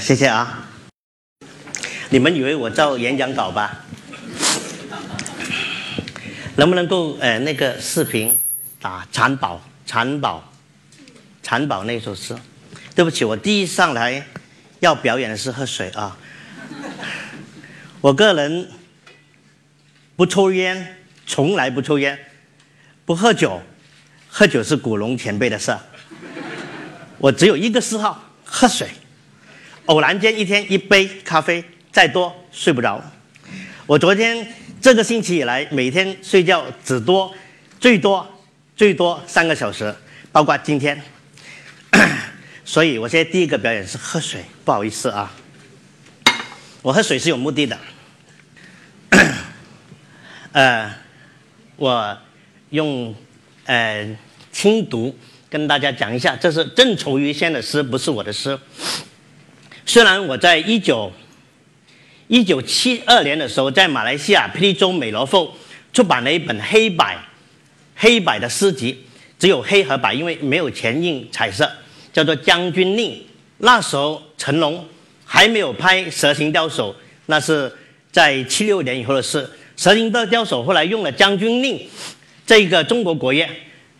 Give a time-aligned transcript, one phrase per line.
[0.00, 0.66] 谢谢啊！
[2.10, 3.84] 你们以为我照演讲稿吧？
[6.56, 8.38] 能不能够呃那个视频
[8.80, 10.52] 打蚕宝蚕宝
[11.42, 12.36] 蚕宝那首诗？
[12.94, 14.26] 对不起，我第一上来
[14.80, 16.16] 要表演的是喝水啊！
[18.00, 18.68] 我个人
[20.16, 22.18] 不抽烟，从来不抽烟，
[23.04, 23.60] 不喝酒，
[24.28, 25.76] 喝酒是古龙前辈的事。
[27.18, 28.88] 我只有一个嗜好，喝水。
[29.86, 33.02] 偶然间一天一杯咖啡，再多睡不着。
[33.86, 34.46] 我昨天
[34.80, 37.34] 这个星期以来，每天睡觉只多
[37.78, 38.26] 最多
[38.74, 39.94] 最多三个小时，
[40.32, 41.00] 包括今天。
[42.64, 45.30] 所以我现在第一个表演是喝水，不好意思啊。
[46.80, 47.78] 我喝水是有目的的。
[50.52, 50.94] 呃，
[51.76, 52.18] 我
[52.70, 53.14] 用
[53.66, 54.16] 呃
[54.50, 55.14] 轻读
[55.50, 58.58] 跟大家讲一下，这是郑愁予先的诗，不是我的诗。
[59.86, 61.12] 虽然我在一九
[62.28, 65.48] 一九七二年的时候，在马来西亚霹雳州美罗凤
[65.92, 67.18] 出版了一本黑白
[67.94, 69.04] 黑白的诗集，
[69.38, 71.70] 只有黑和白，因为没有钱印彩色，
[72.12, 73.12] 叫做《将军令》。
[73.58, 74.84] 那时候成龙
[75.24, 76.92] 还没有拍《蛇形刁手》，
[77.26, 77.72] 那是
[78.10, 79.44] 在七六年以后的事。
[79.76, 81.76] 《蛇形刁手》后来用了《将军令》
[82.46, 83.48] 这个中国国乐。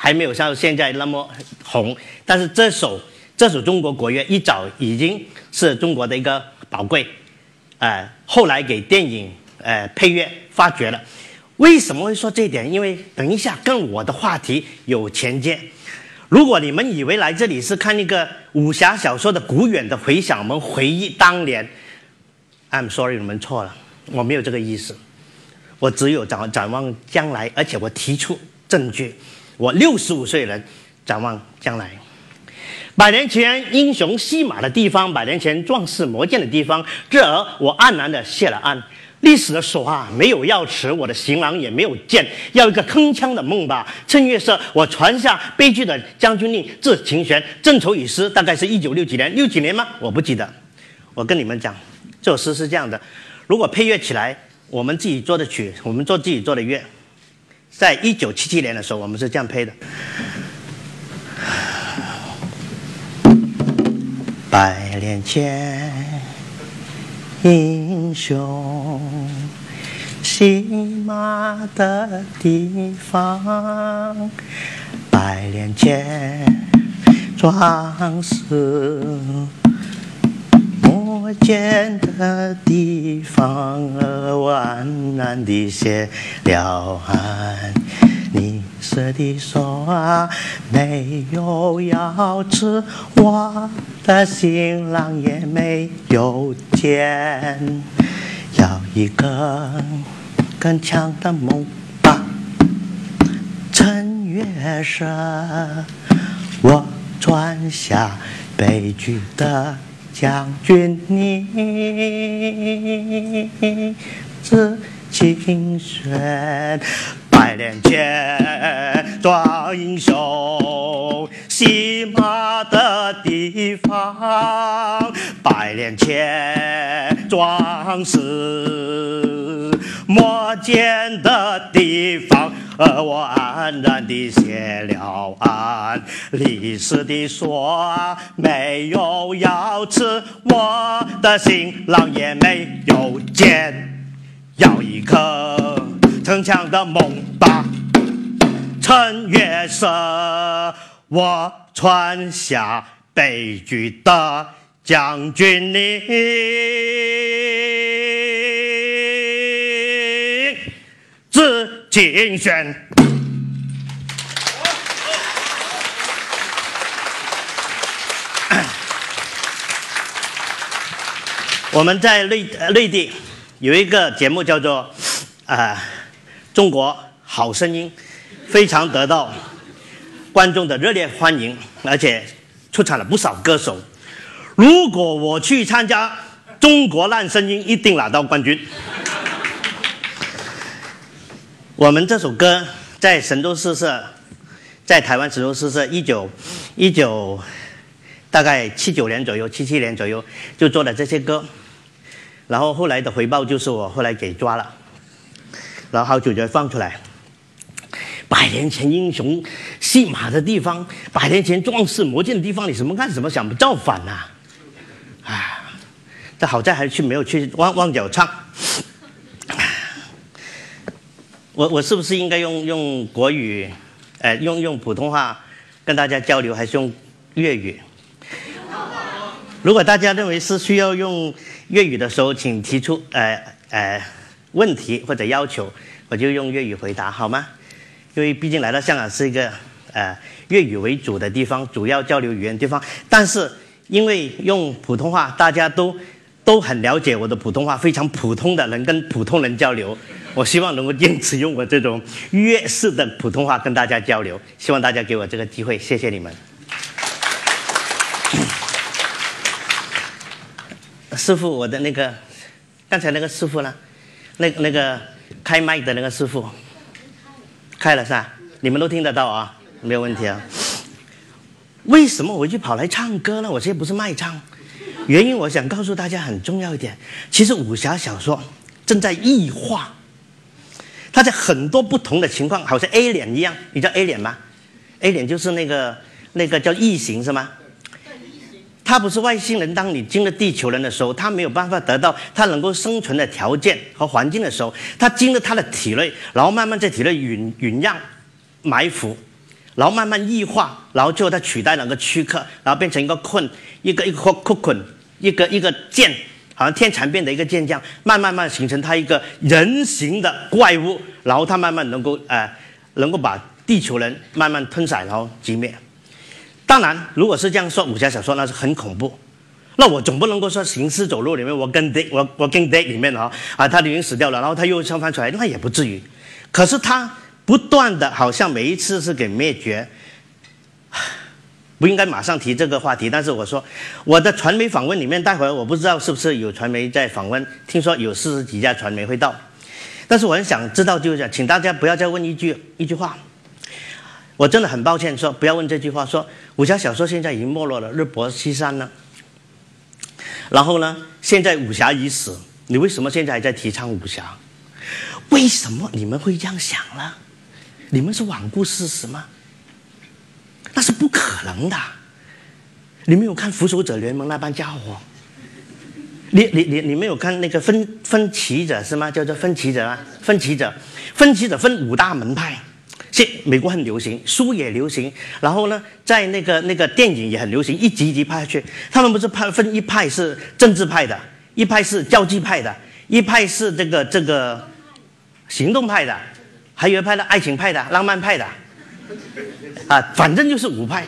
[0.00, 1.28] 还没有像现在那么
[1.64, 3.00] 红，但是这首
[3.36, 7.04] 这首中国国乐一早已经是中国的一个宝贵，
[7.78, 11.02] 呃，后来给电影呃配乐发掘了。
[11.56, 12.72] 为什么会说这一点？
[12.72, 15.58] 因为等一下跟我的话题有前接。
[16.28, 21.68] 如果你们以为来这里是看一个武侠小说的古远的回响，我们回忆当年
[22.70, 23.74] ，I'm sorry，你们错了，
[24.12, 24.96] 我没有这个意思，
[25.80, 28.38] 我只有展展望将来，而且我提出
[28.68, 29.16] 证据。
[29.58, 30.62] 我六十五岁人，
[31.04, 31.90] 展望将来。
[32.94, 38.80] 百年前英雄戏马的地方，百年前壮士磨剑的地方，这儿我黯然的谢了案。
[39.20, 43.84] 历史的手啊，没有钥匙，我的行囊也没有剑，要一个铿锵的梦吧。
[44.06, 47.42] 趁月色，我传下悲剧的将军令，致秦玄。
[47.60, 49.88] 正愁已诗，大概是一九六几年，六几年吗？
[49.98, 50.48] 我不记得。
[51.14, 51.74] 我跟你们讲，
[52.22, 53.00] 这首诗是这样的：
[53.48, 54.38] 如果配乐起来，
[54.70, 56.80] 我们自己做的曲，我们做自己做的乐。
[57.78, 59.72] 在一九七七年的时候，我们是这样配的：
[64.50, 66.20] 百年前，
[67.42, 69.00] 英雄
[70.24, 70.62] 骑
[71.06, 74.28] 马的地方；
[75.08, 76.44] 百年前，
[77.36, 78.34] 壮士
[81.28, 83.82] 磨剑的地方，
[84.34, 86.08] 我安然地谢
[86.44, 87.74] 了案。
[88.32, 90.26] 你说的说啊，
[90.72, 92.82] 没有钥匙，
[93.16, 93.68] 我
[94.04, 97.82] 的新郎也没有见，
[98.56, 99.70] 要一个
[100.58, 101.66] 更强的梦
[102.00, 102.24] 吧。
[103.70, 104.46] 趁月
[104.82, 105.04] 色，
[106.62, 106.86] 我
[107.20, 108.16] 传下
[108.56, 109.76] 悲剧的
[110.20, 111.46] 将军令，
[114.42, 114.76] 致
[115.12, 116.80] 秦玄。
[117.30, 118.36] 百年前，
[119.22, 129.70] 壮英雄骑马的地方；百年前，壮士
[130.08, 132.52] 磨剑的地方。
[132.78, 136.02] 而我安然地写了案。
[136.30, 138.98] 历史的说没有
[139.34, 144.06] 钥匙，我的新郎也没有剑，
[144.56, 145.56] 要一颗。
[146.24, 147.64] 逞强的梦吧，
[148.80, 150.74] 趁月色，
[151.08, 154.46] 我穿下悲剧的
[154.84, 156.02] 将军令，
[161.98, 162.62] 致秦玄。
[171.72, 173.12] 我们在内内地
[173.58, 174.88] 有一个节目叫做
[175.46, 175.82] 啊。
[176.54, 177.92] 中国好声音
[178.48, 179.34] 非常得到
[180.32, 182.24] 观众的热烈欢迎，而且
[182.70, 183.76] 出产了不少歌手。
[184.54, 186.16] 如果我去参加
[186.60, 188.56] 中国烂声音一定拿到冠军。
[191.78, 192.66] 我们这首歌
[192.98, 194.02] 在神州诗社，
[194.84, 196.28] 在台湾神州诗社，一九
[196.74, 197.38] 一九
[198.32, 200.24] 大概七九年左右，七七年左右
[200.56, 201.44] 就做了这些歌，
[202.48, 204.74] 然后后来的回报就是我后来给抓了，
[205.92, 207.00] 然后好久就放出来。
[208.28, 209.40] 百年前英雄
[209.78, 214.24] 戏马的地方，百年前壮士磨剑的地方，你什么干什么想造反呐？
[215.22, 215.70] 啊，
[216.40, 218.28] 这好在还去没有去旺旺角唱。
[221.58, 223.68] 我我是不是应该用用国语，
[224.20, 225.44] 呃，用用普通话
[225.84, 226.92] 跟大家交流，还是用
[227.34, 227.80] 粤语？
[229.62, 231.34] 如果大家认为是需要用
[231.66, 234.00] 粤语的时候，请提出呃呃
[234.52, 235.68] 问题或者要求，
[236.08, 237.48] 我就用粤语回答，好吗？
[238.14, 239.50] 因为毕竟来到香港是一个
[239.92, 240.16] 呃
[240.50, 242.80] 粤语为主的地方，主要交流语言地方。
[243.08, 243.50] 但是
[243.88, 245.96] 因为用普通话，大家都
[246.44, 249.98] 都很了解我的普通话，非常普通的能跟普通人交流。
[250.34, 254.40] 我希望能够坚持用我这种粤式的普通话跟大家交流。
[254.58, 256.32] 希望大家给我这个机会，谢谢你们。
[261.16, 262.14] 师傅，我的那个
[262.88, 263.74] 刚才那个师傅呢？
[264.36, 265.00] 那那个
[265.42, 266.48] 开麦的那个师傅。
[267.78, 268.34] 开了是吧？
[268.60, 270.40] 你们都听得到啊，没有问题啊。
[271.84, 273.50] 为什么我就跑来唱歌呢？
[273.50, 274.40] 我这不是卖唱，
[275.06, 276.98] 原因我想告诉大家很重要一点。
[277.30, 278.42] 其实武侠小说
[278.84, 279.94] 正在异化，
[281.18, 284.38] 它在很多不同的情况，好像 A 脸一样，你知道 A 脸吗
[285.00, 285.98] ？A 脸就是那个
[286.34, 287.50] 那个叫异形是吗？
[288.84, 297.96] 他不是外星人，当你进了地球人的时候，他没有办法得到他能够生存的条件和环境的时候，他进了他的体内，然后慢慢在体内酝酝酿、
[298.62, 299.16] 埋伏，
[299.74, 303.50] 然后慢慢异化，然后最后他取代两个躯壳，然后变成一个困，
[303.82, 304.84] 一个一个困困，
[305.18, 306.14] 一个一个剑，
[306.58, 312.52] 好像天蚕变的一个剑将，慢慢慢形成他一个人形的怪物，然后他慢慢能够呃，
[312.94, 315.72] 能够把地球人慢慢吞噬，然后击灭。
[316.66, 319.16] 当然，如果是这样说武侠小说，那是很恐怖。
[319.76, 326.02] 那我总不能够说《行尸走肉》里面我跟 d 我我跟 d 里面啊啊，他已经死掉了，然后他又生翻出来，那也不至于。
[326.50, 327.08] 可是他
[327.44, 329.88] 不断的，好像每一次是给灭绝。
[331.78, 333.64] 不应该马上提这个话题，但是我说
[334.04, 339.34] 我的传媒访问里面，待会儿我不知道是不是有传媒在访问，听说有四十几家传媒会到，
[340.06, 343.16] 但是我很想知道，就是请大家不要再问一句一句话。
[344.36, 346.06] 我真的很抱歉，说不要问这句话。
[346.06, 346.24] 说
[346.56, 348.88] 武侠小说现在已经没落了，日薄西山了。
[350.50, 352.38] 然后呢，现在武侠已死，
[352.68, 354.36] 你为什么现在还在提倡武侠？
[355.30, 357.14] 为什么你们会这样想呢？
[357.90, 359.26] 你们是罔顾事实吗？
[360.78, 361.76] 那是不可能的。
[363.06, 364.96] 你没有看《复仇者联盟》那帮家伙？
[366.30, 369.10] 你你你你没有看那个分分歧者是吗？
[369.10, 370.72] 叫做分歧者啊，分歧者，
[371.14, 372.56] 分歧者分五大门派。
[373.10, 378.64] 现美国很流行，书也流行，然后呢，在那个那个电影也很流行，一集一集拍下去。
[378.92, 381.18] 他们不是派分一派是政治派的，
[381.56, 382.72] 一派是交际派的，
[383.08, 384.68] 一派是这个这个
[385.48, 386.16] 行动派的，
[386.76, 388.46] 还有一派的爱情派的、浪漫派的，
[389.86, 391.06] 啊，反正就是五派。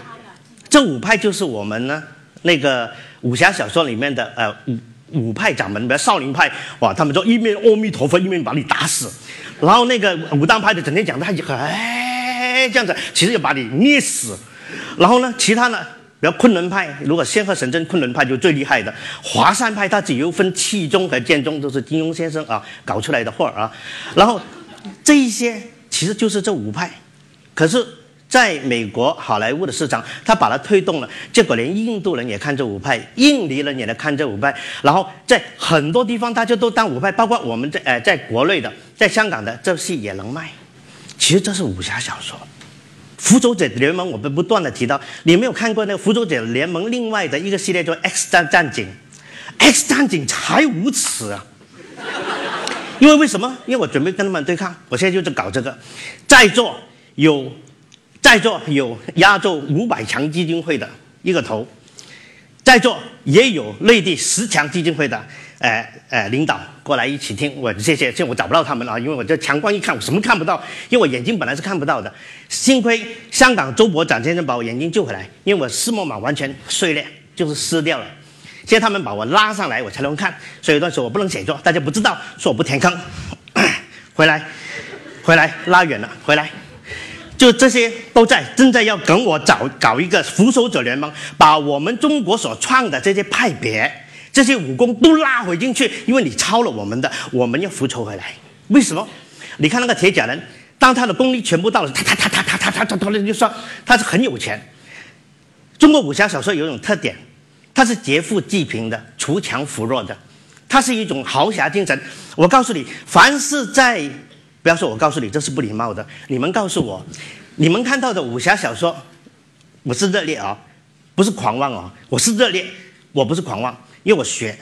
[0.68, 2.02] 这五派就是我们呢
[2.42, 2.90] 那个
[3.22, 4.78] 武侠小说里面的呃五
[5.12, 9.10] 五派掌门，比如少林派，哇，他们说一面阿弥陀佛，一面把你打死。
[9.60, 14.38] 然后那个武当派的整天讲的他就哎这样子，其实要把你捏死。
[14.96, 15.84] 然后呢，其他呢，
[16.20, 18.94] 比如昆仑派，如果仙鹤神针，昆仑派就最厉害的。
[19.22, 23.70] 华山派它只有分气宗和剑宗，都是金庸先生啊搞出来的货啊。
[24.14, 24.40] 然后
[25.02, 26.88] 这一些其实就是这五派，
[27.54, 27.84] 可是
[28.30, 34.54] 在美国好莱坞的市场，他把它推动了，结果连印度人也看这五派，印尼人也来看这五派。
[34.80, 38.72] 然后在很多地方大家都当五派，包括我们在呃在国内的。
[38.96, 40.50] 在香港的这戏也能卖，
[41.16, 42.36] 其实这是武侠小说，
[43.16, 48.86] 《复仇者联盟》我们不断的提到，你没有看过那个《复仇者联盟》另外的一个系列叫《X 战战警》
[49.56, 51.42] ，X 战警才无耻啊！
[52.98, 53.56] 因为为什么？
[53.64, 55.74] 因为我准备跟他们对抗，我现在就是搞这个，
[56.26, 56.78] 在座
[57.14, 57.50] 有
[58.20, 60.88] 在座有亚洲五百强基金会的
[61.22, 61.66] 一个头，
[62.62, 65.22] 在座也有内地十强基金会的。
[65.60, 68.06] 哎哎，领导过来一起听，我谢谢。
[68.06, 70.56] 现在我找不到他们了，因为我这强光一看，我什么看不到，
[70.88, 72.10] 因为我眼睛本来是看不到的。
[72.48, 72.98] 幸亏
[73.30, 78.06] 香港周伯展先生把我眼睛救回来，因为我视网膜完全碎裂，就是撕掉了。
[78.66, 80.34] 现在他们把我拉上来，我才能看。
[80.62, 82.98] 所以有段时候我不能写作，大家不知道，说我不填坑。
[84.14, 84.42] 回来，
[85.22, 86.48] 回来，拉远了，回来。
[87.40, 93.90] 就这些都在正在要跟我找搞一个复仇者联盟，把我们中国所创的这些派别。
[94.30, 98.34] 这些武功都拉回进去，因为你抄了我们的，我们要复仇回来。
[98.68, 99.08] 为什么？
[99.56, 100.38] 你看那个铁甲人，
[100.78, 103.50] 当他的功力全部到了，他他他他他他他他他就说
[103.86, 104.60] 他是很有钱。
[105.78, 107.16] 中国武侠小说有一种特点，
[107.72, 110.14] 它是劫富济贫的，锄强扶弱的，
[110.68, 111.98] 它是一种豪侠精神。
[112.36, 114.06] 我告诉你，凡是在
[114.62, 116.06] 不要说我告诉你，这是不礼貌的。
[116.28, 117.04] 你们告诉我，
[117.56, 118.96] 你们看到的武侠小说，
[119.82, 120.58] 我是热烈啊，
[121.14, 122.66] 不是狂妄啊，我是热烈，
[123.12, 124.58] 我不是狂妄，因为我学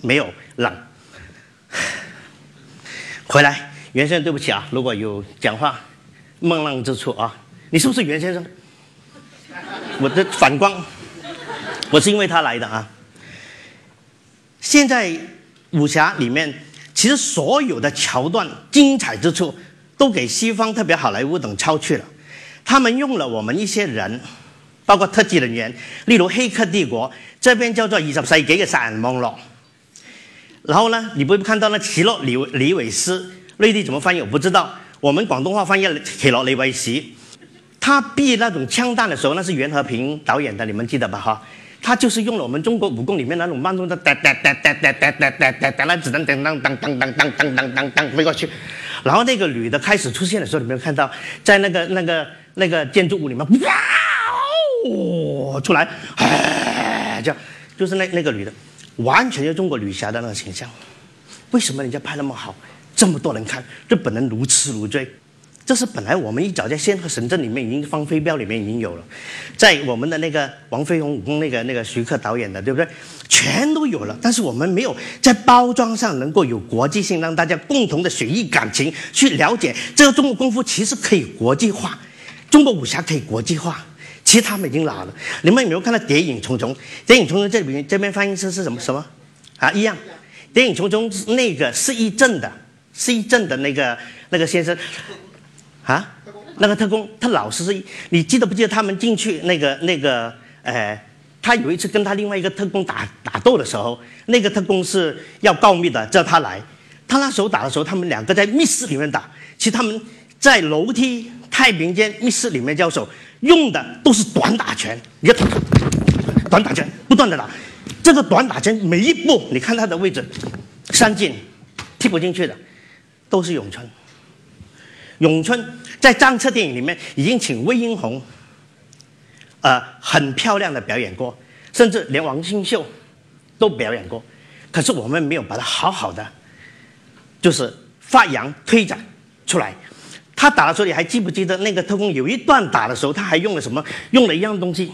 [0.00, 0.26] 没有
[0.56, 0.72] 冷。
[3.26, 5.80] 回来，袁先生，对不起啊，如果有讲话
[6.40, 7.36] 孟浪之处啊，
[7.70, 8.44] 你是不是袁先生？
[10.00, 10.84] 我的反光，
[11.90, 12.88] 我是因为他来的啊。
[14.60, 15.16] 现在
[15.70, 16.52] 武侠里面，
[16.98, 19.54] 其实所有的桥段精彩之处，
[19.96, 22.04] 都给西方特别好莱坞等抄去了。
[22.64, 24.20] 他们用了我们一些人，
[24.84, 25.72] 包括特技人员，
[26.06, 27.08] 例如《黑客帝国》
[27.40, 29.32] 这边叫做二十世紀嘅殺人網絡。
[30.62, 37.00] 然后呢，你不会看到那奇洛李李伟斯，内地怎么翻译我不知道，我们广东话翻译奇洛李伟斯。
[37.78, 41.20] 他避那种枪弹的时候，那是袁和平导演的，你们记得吧？
[41.20, 41.46] 哈，
[41.80, 48.48] 他就是用了我们中国武功里面那种慢动作，哒哒哒哒哒哒哒哒哒哒，那子弹当当当当当当当当当当飞过去。
[49.04, 51.10] 然后那个女的开始出现的时候，你没有看到，
[51.42, 53.72] 在那个那个那个建筑物里面，哇
[54.86, 57.36] 哦出来，哎，这样
[57.76, 58.52] 就是那那个女的，
[58.96, 60.68] 完全就中国女侠的那个形象。
[61.52, 62.54] 为什么人家拍那么好，
[62.94, 65.08] 这么多人看，日本人如痴如醉？
[65.68, 69.04] 这是本来我们一早在《仙鹤神阵》里面已经放飞镖里面已经有了，
[69.54, 72.88] 在我们的那个王飞鸿武功那个那个徐克导演的，对不对？
[73.28, 81.98] 全都有了，但是我们没有在包装上能够有国际性，让大家共同的血液感情去了解这个中国功夫其实可以国际化，
[82.48, 83.84] 中国武侠可以国际化。
[84.24, 86.74] 其实他们已经老了，你们有没有看到《谍影重重》？
[87.06, 89.04] 《谍影重重》这边这边翻译是是什么什么
[89.58, 89.70] 啊？
[89.72, 89.94] 一样，
[90.54, 92.50] 《谍影重重》那个是一阵的，
[92.94, 93.98] 是一阵的那个
[94.30, 94.74] 那个先生。
[95.88, 96.06] 啊，
[96.58, 100.30] 那个特工，他老是是，你记得不记得他们进去那个那个，
[100.62, 101.00] 呃，
[101.40, 106.60] 他有一次跟他另外一个特工打打斗的时候，那个特工是要告密的，叫他来。
[107.06, 109.98] 他那时候打的时候，他们两个在密室里面打，其实他们
[110.38, 113.08] 在楼梯、太平间、密室里面交手，
[113.40, 115.00] 用的都是短打拳。
[115.20, 115.48] 你看，
[116.50, 117.48] 短打拳不断的打，
[118.02, 120.22] 这个短打拳每一步，你看他的位置，
[120.90, 121.34] 三进
[121.98, 122.54] 踢不进去的，
[123.30, 123.88] 都是咏春。
[125.18, 125.64] 咏春
[126.00, 128.22] 在张彻电影里面已经请魏英红，
[129.60, 131.36] 呃，很漂亮的表演过，
[131.72, 132.86] 甚至连王星秀
[133.58, 134.22] 都表演过，
[134.70, 136.26] 可是我们没有把它好好的，
[137.42, 139.04] 就是发扬推展
[139.46, 139.74] 出来。
[140.36, 143.84] 他打的时候，你还记不记得那个特工有一段打的时候，他还用了什么？
[144.12, 144.92] 用了一样东西，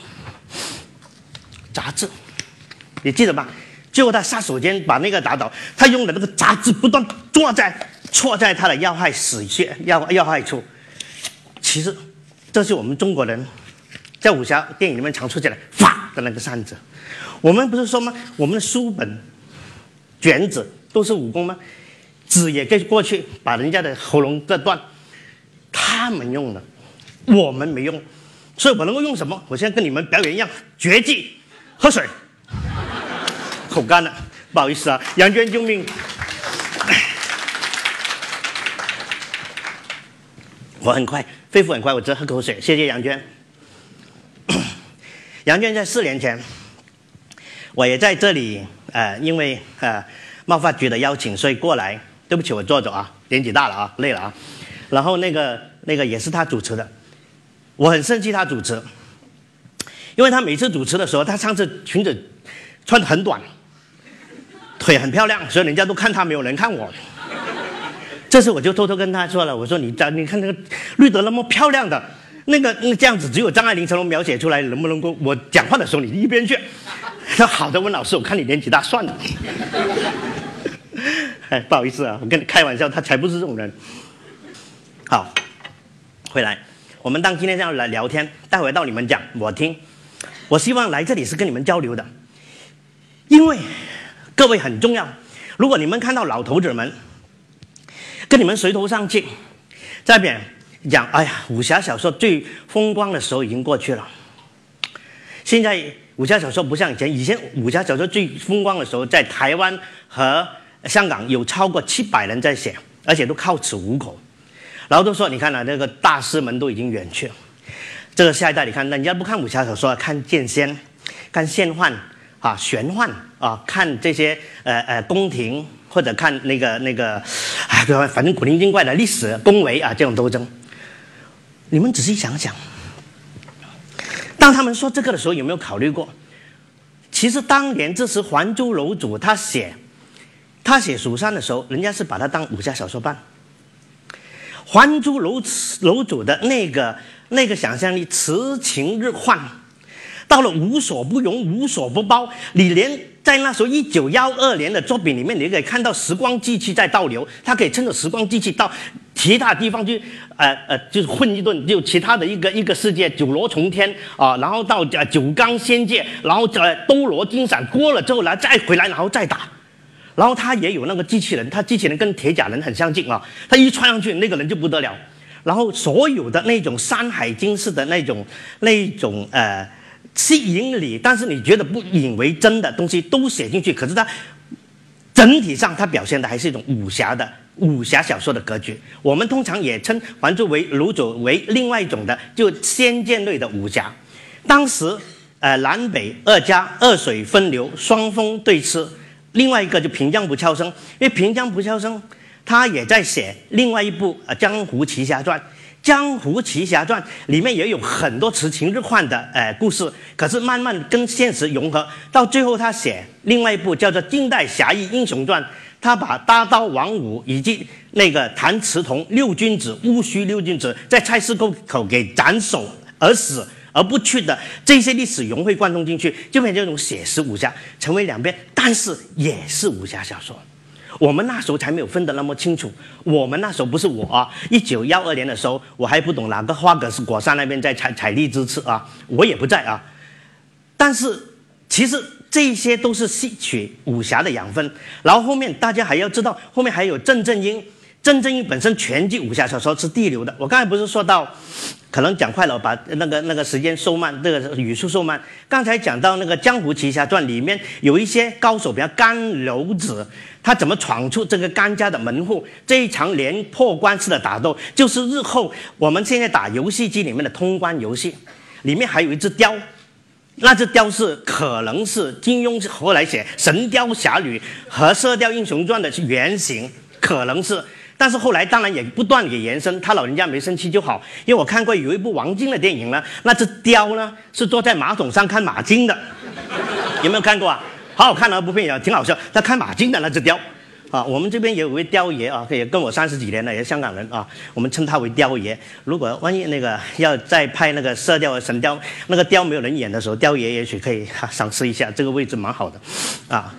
[1.70, 2.08] 杂志，
[3.02, 3.46] 你记得吧？
[3.92, 7.90] 最后他杀手锏把那个打倒，他用的那个杂志不断抓在。
[8.14, 10.62] 错在他的要害死穴要要害处，
[11.60, 11.94] 其实
[12.52, 13.44] 这是我们中国人
[14.20, 16.76] 在武侠电影里面常出现的“法”的那个扇子。
[17.40, 18.14] 我们不是说吗？
[18.36, 19.18] 我们的书本
[20.20, 21.56] 卷子都是武功吗？
[22.28, 24.80] 纸也可以过去把人家的喉咙割断，
[25.72, 26.62] 他们用的，
[27.26, 28.00] 我们没用，
[28.56, 29.42] 所以我能够用什么？
[29.48, 31.32] 我现在跟你们表演一样绝技，
[31.76, 32.06] 喝水，
[33.68, 34.14] 口干了，
[34.52, 35.84] 不好意思啊，杨娟救命。
[40.84, 42.60] 我很快，恢复很快，我只喝口水。
[42.60, 43.18] 谢谢杨娟。
[45.44, 46.38] 杨娟在四年前，
[47.74, 48.62] 我也在这里，
[48.92, 50.04] 呃，因为呃
[50.44, 51.98] 贸发局的邀请，所以过来。
[52.26, 54.34] 对不起，我坐着啊，年纪大了啊，累了啊。
[54.88, 56.90] 然后那个那个也是他主持的，
[57.76, 58.82] 我很生气他主持，
[60.16, 62.30] 因为他每次主持的时候，他上次裙子
[62.86, 63.40] 穿的很短，
[64.78, 66.92] 腿很漂亮，所以人家都看他，没有人看我。
[68.34, 70.58] 这次我就偷偷跟他说了，我说你张，你看那个
[70.96, 72.02] 绿德那么漂亮的，
[72.46, 76.58] 那个那这样子，只有张爱玲才能描写出来，能不能够我讲话的时候你一边去？
[77.28, 79.16] 说好的，温老师，我看你年纪大，算了。
[81.48, 83.72] 哎，不好意思啊，我跟你开玩笑，他才不是这种人。
[85.06, 85.32] 好，
[86.32, 86.58] 回来，
[87.02, 89.76] 我们当今天这样来聊天，待会到你们讲，我听。
[90.48, 92.04] 我希望来这里是跟你们交流的，
[93.28, 93.58] 因为
[94.34, 95.06] 各位很重要。
[95.56, 96.92] 如果你们看到老头子们。
[98.34, 99.24] 跟你们垂头丧气，
[100.02, 100.40] 再边
[100.90, 104.08] 讲，哎呀，武侠小说最风光的时候已经过去了。
[105.44, 105.80] 现在
[106.16, 110.44] 武侠小说不像以前，以前武侠小说最风光的时候，在台湾和
[110.86, 112.74] 香港有超过七百人在写，
[113.04, 114.18] 而且都靠此糊口。
[114.88, 117.34] 然后都说，你看啊，那个大师们都已经远去了。
[118.16, 120.76] 这个下一代，你看，人家不看武侠小说，看剑仙，
[121.30, 121.92] 看仙幻，
[122.40, 127.22] 啊玄幻啊，看这些呃呃宫廷或者看那个那个，
[127.68, 130.44] 哎，反正古灵精怪的历史恭维啊这种斗争，
[131.70, 132.52] 你们仔细想想，
[134.36, 136.08] 当他们说这个的时候，有没有考虑过？
[137.12, 139.76] 其实当年这是《还珠楼主》，他写
[140.64, 143.16] 他写蜀山的时候，人家是把它当武侠小说办。
[144.66, 145.40] 《还珠楼
[145.82, 146.96] 楼主》的那个
[147.28, 149.38] 那个想象力，痴情日换，
[150.26, 152.28] 到了无所不容、无所不包。
[152.54, 158.70] 你连在那时候一九幺二年的作品里面，你可以看到时光机器在倒流，他可以趁着时光机器到
[159.14, 160.00] 其他地方去，
[160.36, 169.48] 呃呃，就是混一顿，就其他的一个一个世界，九罗重天啊，然后到呃九江仙界，然后在兜罗金闪过了之后来再回来，然后再打。
[170.14, 174.94] 然后他也有那个机器人，他机器人跟铁甲人很相近啊，他一穿上去，那个人就不得了。
[175.42, 178.24] 然后所有的那种《山海经》式的那种、
[178.60, 179.66] 那种呃
[180.14, 183.72] 吸引你，但是你觉得不引为真的东西都写进去。
[183.72, 184.06] 可是它
[185.12, 188.78] 整体上，它表现的还是一种武侠的武侠小说的格局。
[189.02, 193.92] 我们通常也称《还珠为卢祖为另外一种的，就仙剑类的武侠。
[194.46, 194.96] 当时
[195.40, 198.86] 呃南北二家二水分流，双峰对峙。
[199.32, 200.66] 另外一个就平江不悄声，
[200.98, 202.00] 因为平江不悄声，
[202.44, 205.38] 他也在写另外一部《呃江湖奇侠传》。
[205.84, 215.42] 《江湖奇侠传》里面也有很多痴情日换的呃故事，可是慢慢跟现实融合，到最后他写另外一部叫做《近代侠义英雄传》，
[215.82, 222.66] 他把大刀王五以及那个谭嗣同六君子戊戌六君子在菜市口口给斩首
[222.98, 223.46] 而死。
[223.76, 230.40] 而不去的这些历史融会贯通进去，就变成这种写实武侠，成为两边，但是也是武侠小说。
[230.98, 232.72] 我们那时候才没有分得那么清楚。
[233.04, 239.82] 我们那时候不是我啊，一九幺二年的时候，我还不懂哪个花格是果山那边在采采荔枝吃啊，我也不在啊。
[240.76, 241.18] 但是
[241.68, 244.72] 其实这些都是吸取武侠的养分，
[245.02, 247.64] 然后后面大家还要知道，后面还有郑正英。
[248.04, 250.32] 郑正英本身全集武侠小说是第一流的。
[250.38, 251.28] 我刚才不是说到。
[251.90, 255.22] 可能讲快了，把那个那个时间收慢，这个语速收慢。
[255.48, 260.04] 刚才讲到那个《江湖奇侠传》里面有一些高手，比如甘柔子，
[260.42, 262.44] 他怎么闯出这个甘家的门户？
[262.66, 268.12] 这一场连破关式的打斗，就是日后我们现在打游戏机里面的通关游戏。
[268.62, 269.54] 里面还有一只雕，
[270.34, 274.36] 那只雕是可能是金庸后来写《神雕侠侣》
[274.68, 277.62] 和《射雕英雄传》的原型，可能是。
[277.96, 281.00] 但是后来当然也不断给延伸，他老人家没生气就好。
[281.24, 285.96] 因为我看过有一部王晶的电影呢，那只雕呢是坐在马桶上看马经的，
[287.02, 287.62] 有没有看过啊？
[287.94, 289.16] 好好看啊，部片也挺好笑。
[289.32, 290.36] 他看马经的那只雕，
[290.90, 295.56] 啊，我们这边也有位雕爷啊，也跟我三十几年了，也是香港人啊，我们称他为雕爷。
[295.84, 298.76] 如果万一那个要再拍那个射雕神雕，
[299.06, 302.80] 那个雕没有人演的时候，雕爷也许可以赏识一下，这个位置蛮好的，
[303.28, 303.54] 啊。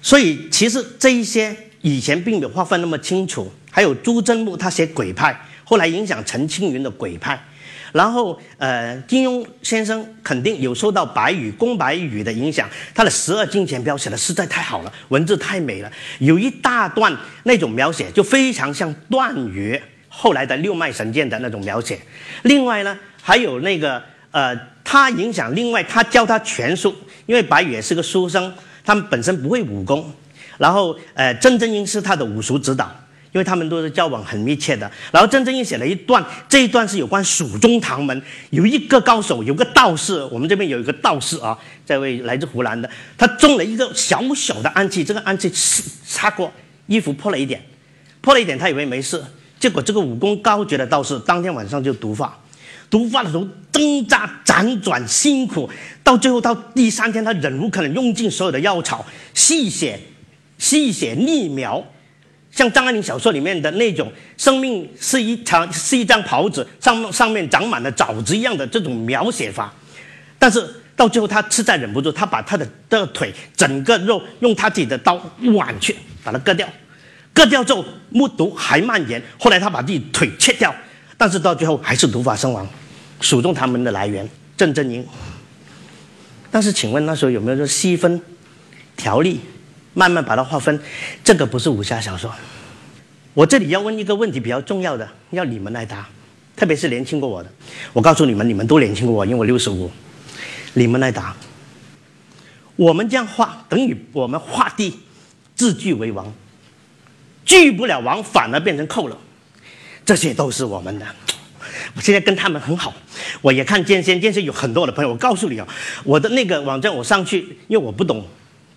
[0.00, 1.54] 所以其实这一些。
[1.82, 7.38] 以前并没有划分那么清楚，还有朱真木他写鬼派，后来影响陈青云的鬼派，
[7.92, 15.90] 然后呃金庸先生肯定有受到白羽宫白羽的影响，他的《十二金钱镖》写的实在太好了，文字太美了，
[16.20, 21.98] 有一大段那种描写就非常像段誉后来的六脉神剑的那种描写。
[22.42, 26.94] 另外呢，还有那个呃他影响，另外他教他拳术，
[27.26, 30.12] 因为白羽也是个书生，他们本身不会武功。
[30.58, 32.90] 然后，呃，郑正英是他的武术指导，
[33.32, 34.90] 因为他们都是交往很密切的。
[35.10, 45.50] 然后，郑正英写了一段，这一段是有关蜀中唐门，有一个高手，有个道士，我们这边有一个道士啊，这位来自湖南的，他中了一个小小的暗器，这个暗器
[46.06, 46.52] 擦过
[46.86, 47.60] 衣服破了一点，
[48.20, 49.24] 破了一点，他以为没事，
[49.58, 52.38] 结果这个武功高绝的道士当天晚上就毒发，
[52.90, 55.68] 毒发的时候挣扎辗转辛苦，
[56.04, 59.98] 到最后到第三天，他忍无可忍，用尽所有的药草，细写。
[60.62, 61.84] 细写逆描，
[62.52, 69.74] 像张爱玲小说里面的那种生命是一场是一张袍子，上上面长满了枣子一样的这种描写法，
[70.38, 76.68] 但是到最后他实在忍不住，他把他的的腿整个肉用他自己的刀剜去，把它割掉，
[77.34, 80.72] 割掉之后木毒还蔓延，后来他把自己腿切掉，
[81.18, 82.64] 但是到最后还是毒发身亡。
[83.20, 85.04] 蜀中唐门的来源郑正英，
[86.52, 88.20] 但是请问那时候有没有说细分
[88.96, 89.40] 条例？
[89.94, 90.80] 慢慢把它划分，
[91.22, 92.32] 这个不是武侠小说。
[93.34, 96.08] 我这里要问一个问题，比较重要的，要你们来答，
[96.56, 97.50] 特别是年轻过我的。
[97.92, 99.90] 我告诉你们，你们都年轻过我，因为我六十五。
[100.74, 101.36] 你们来答。
[102.76, 104.98] 我们这样画，等于我们画地
[105.54, 106.32] 自居为王，
[107.44, 109.18] 据不了王，反而变成寇了。
[110.04, 111.06] 这些都是我们的。
[111.94, 112.94] 我现在跟他们很好，
[113.42, 115.10] 我也看剑仙，剑仙有很多的朋友。
[115.10, 115.68] 我告诉你啊，
[116.04, 118.26] 我的那个网站我上去，因为我不懂，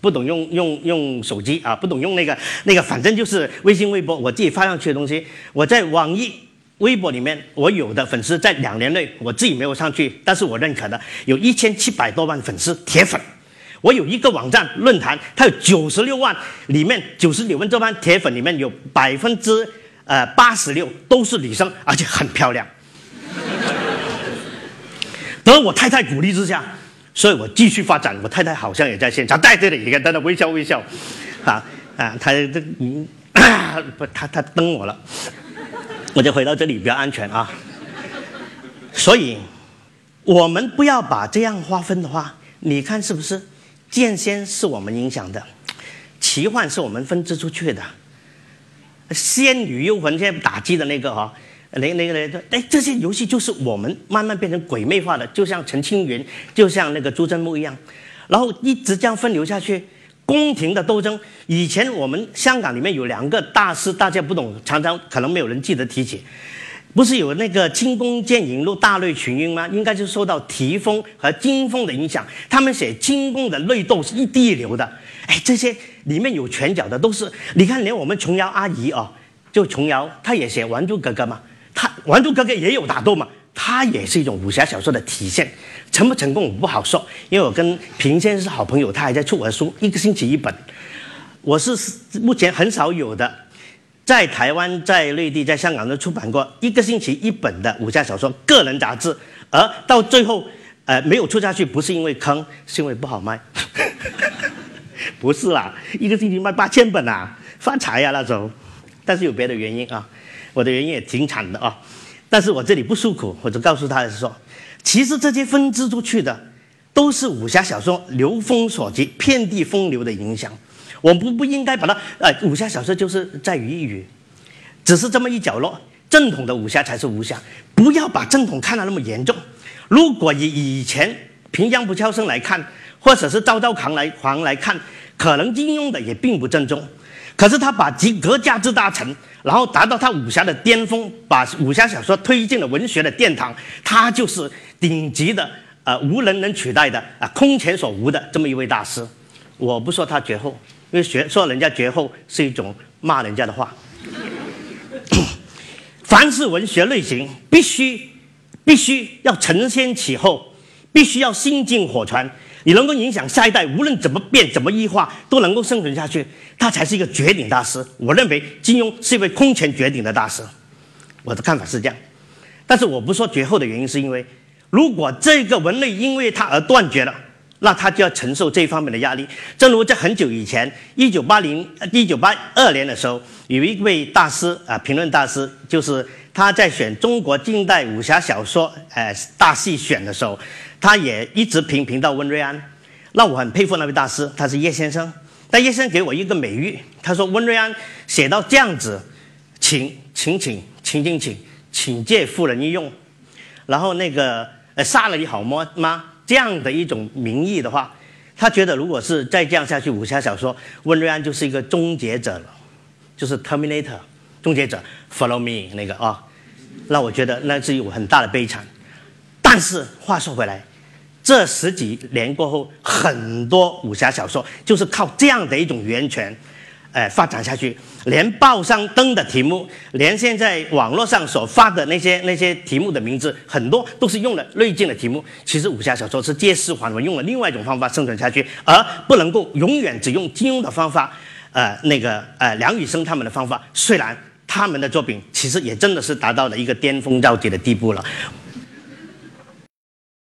[0.06, 6.32] 不懂用用用手机啊，不懂用那个那个，反正就是微信、微博，我自己发上去的东西，我在网易。
[6.78, 13.20] 微博里面，我有的粉丝在两年内我自己没有上去，但是我认可的有一千七百多万粉丝铁粉。
[13.80, 19.66] 我有一个网站论坛，它有九十六万，里面九十六万这帮铁粉里面有百分之
[20.04, 22.66] 呃八十六都是女生，而且很漂亮。
[25.42, 26.62] 得我太太鼓励之下，
[27.16, 28.14] 所以我继续发展。
[28.22, 30.80] 我太太好像也在现场，在这里，你看，在那微笑微笑，
[31.44, 31.64] 啊
[31.96, 33.08] 啊，她这嗯
[33.96, 34.96] 不， 她她登我了。
[36.12, 37.50] 我就回到这里比较安全啊，
[38.92, 39.38] 所以，
[40.24, 43.40] 我们不要把这样划分的话，你看是不是？
[43.90, 45.42] 剑仙是我们影响的，
[46.20, 47.82] 奇幻是我们分支出去的，
[49.10, 51.32] 仙女幽魂现在打击的那个哈，
[51.72, 56.24] 那个那个，哎，这些游戏就是我们慢慢变成鬼魅化的，就像陈青云，
[56.54, 57.76] 就像那个朱振木一样，
[58.28, 59.84] 然后一直这样分流下去。
[60.24, 66.20] 宫廷的斗争，以前我们香港里面有两个大师，大家不懂，常常可能没有人记得提起。
[66.94, 69.68] 不是有那个清宫剑影录大内群英吗？
[69.68, 74.90] 应该是受到提风和金风的影响，他们写清宫的内斗是一滴一流的。
[75.26, 75.72] 哎，这些
[76.04, 79.12] 里面有拳脚的都是，你看连我们琼瑶阿姨啊，
[79.52, 81.40] 就琼瑶，她也写《还珠格格》嘛，
[81.76, 83.28] 他《还珠格格》也有打斗嘛。
[83.58, 85.50] 它也是一种武侠小说的体现，
[85.90, 90.54] 成不成功我不好说，因为我跟平先生是好朋友，他还在出我的书，一个星期一本。
[91.40, 91.74] 我是
[92.20, 93.34] 目前很少有的，
[94.04, 99.16] 在台湾、在内地、在香港都出版过一个星期一本的武侠小说个人杂志，
[99.48, 100.46] 而到最后，
[100.84, 103.40] 呃，没有出下去，不是因为坑，是因为不好卖。
[105.18, 108.50] 不是啦，一个星期卖八千本啊，发财呀那种。
[109.02, 110.06] 但是有别的原因啊，
[110.56, 111.78] 我的原因也挺惨的啊。
[112.30, 114.34] 但是我这里不诉苦，我就告诉他是说，
[114.82, 116.40] 其实这些分支出去的，
[116.94, 120.50] 都是武侠小说流风所及、遍地风流的影响。
[121.02, 124.06] 我们不不应该把它，呃，武侠小说就是在于一隅，
[124.82, 125.78] 只是这么一角落。
[126.08, 127.38] 正统的武侠才是武侠，
[127.74, 129.36] 不要把正统看得那么严重。
[129.88, 131.14] 如果以以前
[131.50, 132.64] 平江不悄声来看，
[132.98, 134.80] 或者是赵昭康来狂来看，
[135.16, 136.82] 可能金庸的也并不正宗。
[137.36, 145.48] 可是他把集各家之大成，然后达到他武侠的巅峰，把武侠小说推进了文学的殿堂，他就是顶级的，
[145.84, 149.06] 呃，无人能取代的，啊，空前所无的这么一位大师。
[149.58, 150.58] 我不说他绝后，
[150.90, 153.74] 因为学说人家绝后是一种骂人家的话。
[156.04, 158.10] 凡是文学类型，必须
[158.64, 160.54] 必须要承先启后，
[160.92, 162.30] 必须要心静火传。
[162.66, 166.26] 你能够影响下一代，无论怎么变、怎么异化，都能够生存下去，
[166.58, 167.84] 他才是一个绝顶大师。
[167.96, 170.42] 我认为金庸是一位空前绝顶的大师，
[171.22, 171.96] 我的看法是这样。
[172.66, 174.26] 但是我不说绝后的原因，是因为
[174.70, 177.14] 如果这个文类因为他而断绝了，
[177.60, 179.24] 那他就要承受这方面的压力。
[179.56, 190.36] 正如在很久以前，一九八零、一九八二年的时候，有一位大师啊，评论大师，就是他在选中国近代武侠小说，呃，大戏选的时候。
[190.80, 192.70] 他也一直评评到温瑞安，
[193.12, 195.12] 那我很佩服那位大师，他是叶先生。
[195.48, 197.74] 但叶先生给我一个美誉，他说温瑞安
[198.06, 199.00] 写到这样子，
[199.60, 201.36] 请请请请请请
[201.70, 202.90] 请借夫人一用，
[203.66, 207.94] 然后那个呃杀了你好吗吗这样的一种名义的话，
[208.36, 212.46] 他觉得如果是再这样下去，武侠小说温瑞安就是一个终结者了，
[213.16, 213.98] 就是 Terminator
[214.42, 214.82] 终结者
[215.16, 216.22] ，Follow me 那个啊，
[216.88, 218.66] 那我觉得那是有很大的悲惨。
[219.48, 220.60] 但是话说回来，
[221.22, 226.36] 这十几年过后，很多武侠小说就是靠这样的一种源泉，
[226.90, 227.78] 哎，发展下去。
[228.06, 235.24] 连报上登的题目，连现在网络上所发的那些那些题目的名字，很多都是用了内镜的题目。
[235.44, 241.16] 其实武侠小说是借尸还魂，用了另外一种方法生存下去，而不能够永远只用金庸的方法，
[241.52, 243.64] 呃，那个呃梁羽生他们的方法。
[243.72, 248.04] 虽然他们的作品其实也真的是达到了一个巅峰造极的地步了。